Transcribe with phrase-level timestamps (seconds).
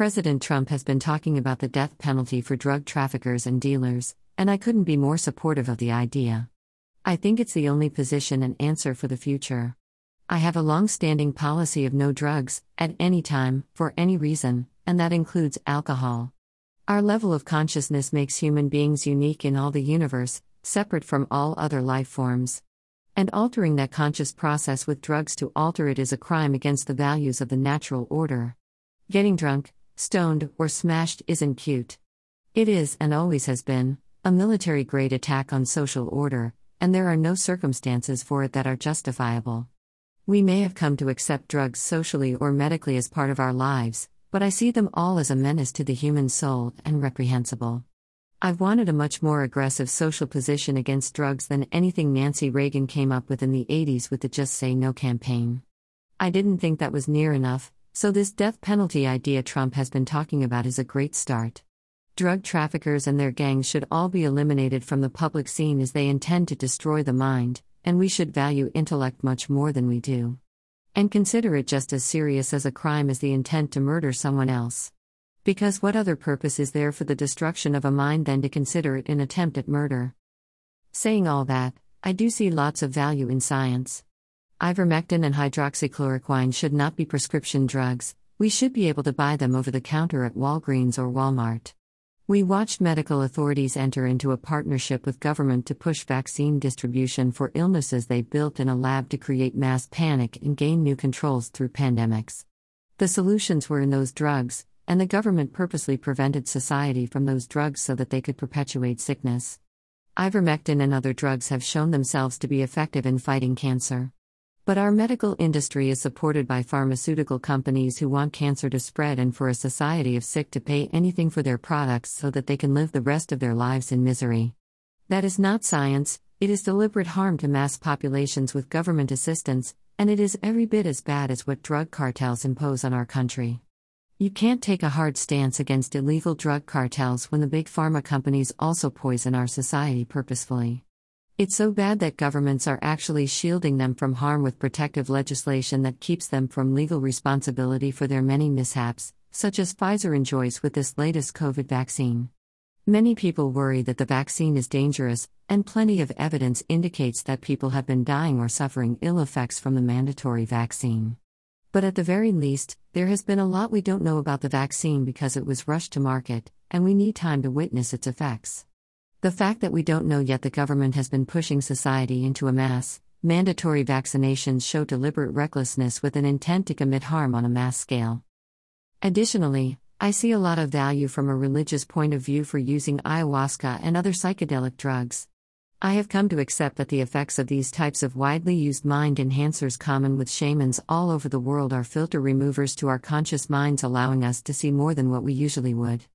[0.00, 4.50] President Trump has been talking about the death penalty for drug traffickers and dealers, and
[4.50, 6.48] I couldn't be more supportive of the idea.
[7.04, 9.76] I think it's the only position and answer for the future.
[10.26, 14.68] I have a long standing policy of no drugs, at any time, for any reason,
[14.86, 16.32] and that includes alcohol.
[16.88, 21.54] Our level of consciousness makes human beings unique in all the universe, separate from all
[21.58, 22.62] other life forms.
[23.14, 26.94] And altering that conscious process with drugs to alter it is a crime against the
[26.94, 28.56] values of the natural order.
[29.10, 31.98] Getting drunk, stoned, or smashed isn't cute.
[32.54, 37.08] It is, and always has been, a military grade attack on social order, and there
[37.08, 39.68] are no circumstances for it that are justifiable.
[40.26, 44.08] We may have come to accept drugs socially or medically as part of our lives,
[44.30, 47.84] but I see them all as a menace to the human soul and reprehensible.
[48.40, 53.12] I've wanted a much more aggressive social position against drugs than anything Nancy Reagan came
[53.12, 55.62] up with in the 80s with the Just Say No campaign.
[56.18, 60.04] I didn't think that was near enough, so this death penalty idea Trump has been
[60.04, 61.62] talking about is a great start.
[62.16, 66.08] Drug traffickers and their gangs should all be eliminated from the public scene as they
[66.08, 70.38] intend to destroy the mind, and we should value intellect much more than we do.
[70.94, 74.50] And consider it just as serious as a crime as the intent to murder someone
[74.50, 74.92] else.
[75.44, 78.96] Because what other purpose is there for the destruction of a mind than to consider
[78.96, 80.14] it an attempt at murder?
[80.92, 84.04] Saying all that, I do see lots of value in science.
[84.60, 89.54] Ivermectin and hydroxychloroquine should not be prescription drugs, we should be able to buy them
[89.54, 91.72] over the counter at Walgreens or Walmart.
[92.26, 97.52] We watched medical authorities enter into a partnership with government to push vaccine distribution for
[97.54, 101.70] illnesses they built in a lab to create mass panic and gain new controls through
[101.70, 102.44] pandemics.
[102.98, 107.80] The solutions were in those drugs, and the government purposely prevented society from those drugs
[107.80, 109.58] so that they could perpetuate sickness.
[110.18, 114.12] Ivermectin and other drugs have shown themselves to be effective in fighting cancer.
[114.66, 119.34] But our medical industry is supported by pharmaceutical companies who want cancer to spread and
[119.34, 122.74] for a society of sick to pay anything for their products so that they can
[122.74, 124.54] live the rest of their lives in misery.
[125.08, 130.08] That is not science, it is deliberate harm to mass populations with government assistance, and
[130.08, 133.60] it is every bit as bad as what drug cartels impose on our country.
[134.18, 138.52] You can't take a hard stance against illegal drug cartels when the big pharma companies
[138.58, 140.84] also poison our society purposefully.
[141.40, 145.98] It's so bad that governments are actually shielding them from harm with protective legislation that
[145.98, 150.98] keeps them from legal responsibility for their many mishaps, such as Pfizer enjoys with this
[150.98, 152.28] latest COVID vaccine.
[152.86, 157.70] Many people worry that the vaccine is dangerous, and plenty of evidence indicates that people
[157.70, 161.16] have been dying or suffering ill effects from the mandatory vaccine.
[161.72, 164.50] But at the very least, there has been a lot we don't know about the
[164.50, 168.66] vaccine because it was rushed to market, and we need time to witness its effects.
[169.22, 172.52] The fact that we don't know yet the government has been pushing society into a
[172.52, 177.76] mass, mandatory vaccinations show deliberate recklessness with an intent to commit harm on a mass
[177.76, 178.24] scale.
[179.02, 182.96] Additionally, I see a lot of value from a religious point of view for using
[183.00, 185.28] ayahuasca and other psychedelic drugs.
[185.82, 189.18] I have come to accept that the effects of these types of widely used mind
[189.18, 193.84] enhancers, common with shamans all over the world, are filter removers to our conscious minds,
[193.84, 196.06] allowing us to see more than what we usually would.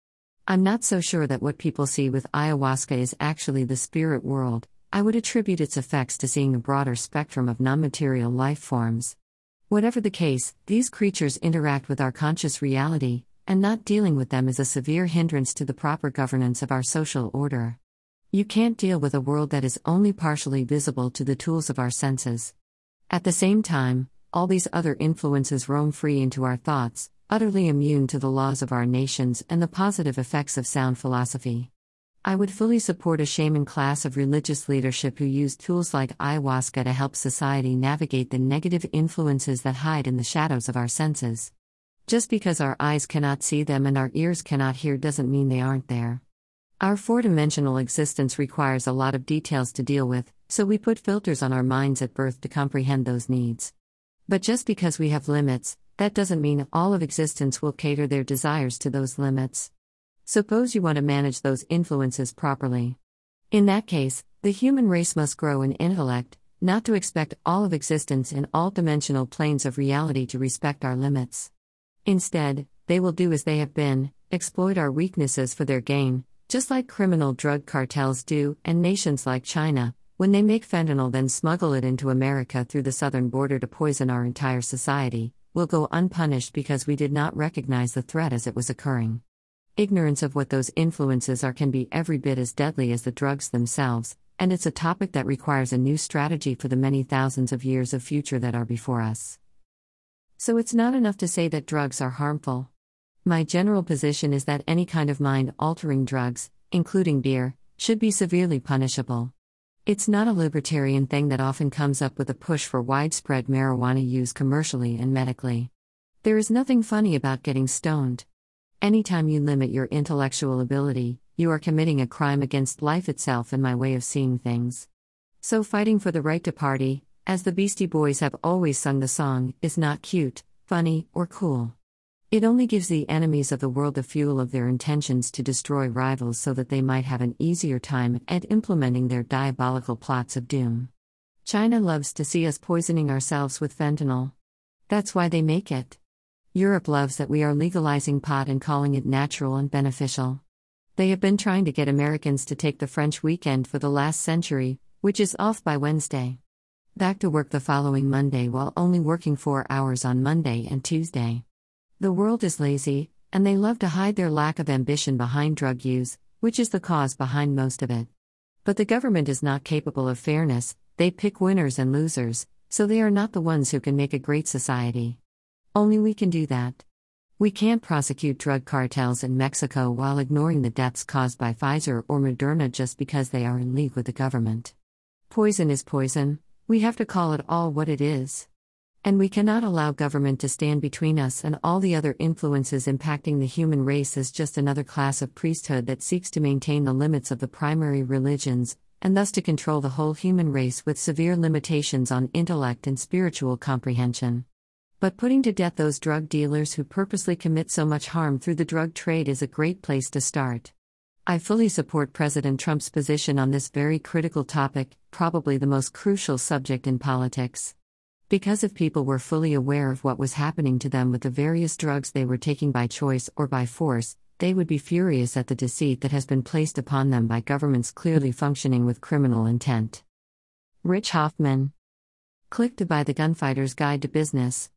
[0.47, 4.67] I'm not so sure that what people see with ayahuasca is actually the spirit world.
[4.93, 9.15] I would attribute its effects to seeing a broader spectrum of non material life forms.
[9.69, 14.47] Whatever the case, these creatures interact with our conscious reality, and not dealing with them
[14.47, 17.79] is a severe hindrance to the proper governance of our social order.
[18.31, 21.79] You can't deal with a world that is only partially visible to the tools of
[21.79, 22.53] our senses.
[23.09, 28.05] At the same time, all these other influences roam free into our thoughts, utterly immune
[28.05, 31.71] to the laws of our nations and the positive effects of sound philosophy.
[32.23, 36.83] I would fully support a shaman class of religious leadership who use tools like ayahuasca
[36.83, 41.51] to help society navigate the negative influences that hide in the shadows of our senses.
[42.05, 45.61] Just because our eyes cannot see them and our ears cannot hear doesn't mean they
[45.61, 46.21] aren't there.
[46.79, 50.99] Our four dimensional existence requires a lot of details to deal with, so we put
[50.99, 53.73] filters on our minds at birth to comprehend those needs.
[54.27, 58.23] But just because we have limits, that doesn't mean all of existence will cater their
[58.23, 59.71] desires to those limits.
[60.25, 62.97] Suppose you want to manage those influences properly.
[63.51, 67.73] In that case, the human race must grow in intellect, not to expect all of
[67.73, 71.51] existence in all dimensional planes of reality to respect our limits.
[72.05, 76.69] Instead, they will do as they have been exploit our weaknesses for their gain, just
[76.69, 81.73] like criminal drug cartels do, and nations like China, when they make fentanyl, then smuggle
[81.73, 86.51] it into America through the southern border to poison our entire society, will go unpunished
[86.51, 89.21] because we did not recognize the threat as it was occurring.
[89.77, 93.49] Ignorance of what those influences are can be every bit as deadly as the drugs
[93.49, 97.63] themselves, and it's a topic that requires a new strategy for the many thousands of
[97.63, 99.39] years of future that are before us.
[100.37, 102.69] So it's not enough to say that drugs are harmful.
[103.23, 108.11] My general position is that any kind of mind altering drugs, including beer, should be
[108.11, 109.31] severely punishable.
[109.85, 114.03] It's not a libertarian thing that often comes up with a push for widespread marijuana
[114.03, 115.69] use commercially and medically.
[116.23, 118.25] There is nothing funny about getting stoned.
[118.81, 123.61] Anytime you limit your intellectual ability, you are committing a crime against life itself in
[123.61, 124.87] my way of seeing things.
[125.41, 129.07] So, fighting for the right to party, as the Beastie Boys have always sung the
[129.07, 131.75] song, is not cute, funny, or cool.
[132.31, 135.87] It only gives the enemies of the world the fuel of their intentions to destroy
[135.87, 140.47] rivals so that they might have an easier time at implementing their diabolical plots of
[140.47, 140.89] doom.
[141.45, 144.31] China loves to see us poisoning ourselves with fentanyl.
[144.87, 145.99] That's why they make it.
[146.53, 150.41] Europe loves that we are legalizing pot and calling it natural and beneficial.
[150.95, 154.21] They have been trying to get Americans to take the French weekend for the last
[154.21, 156.39] century, which is off by Wednesday.
[156.97, 161.43] Back to work the following Monday while only working four hours on Monday and Tuesday.
[162.01, 165.85] The world is lazy, and they love to hide their lack of ambition behind drug
[165.85, 168.07] use, which is the cause behind most of it.
[168.65, 173.01] But the government is not capable of fairness, they pick winners and losers, so they
[173.01, 175.19] are not the ones who can make a great society.
[175.73, 176.83] Only we can do that.
[177.39, 182.19] We can't prosecute drug cartels in Mexico while ignoring the deaths caused by Pfizer or
[182.19, 184.73] Moderna just because they are in league with the government.
[185.29, 188.47] Poison is poison, we have to call it all what it is.
[189.05, 193.39] And we cannot allow government to stand between us and all the other influences impacting
[193.39, 197.29] the human race as just another class of priesthood that seeks to maintain the limits
[197.29, 202.09] of the primary religions, and thus to control the whole human race with severe limitations
[202.09, 204.43] on intellect and spiritual comprehension.
[204.99, 208.65] But putting to death those drug dealers who purposely commit so much harm through the
[208.65, 210.73] drug trade is a great place to start.
[211.27, 216.39] I fully support President Trump's position on this very critical topic, probably the most crucial
[216.39, 217.75] subject in politics.
[218.27, 221.77] Because if people were fully aware of what was happening to them with the various
[221.77, 225.53] drugs they were taking by choice or by force, they would be furious at the
[225.53, 230.03] deceit that has been placed upon them by governments clearly functioning with criminal intent.
[230.83, 231.71] Rich Hoffman.
[232.49, 234.71] Click to buy the Gunfighter's Guide to Business.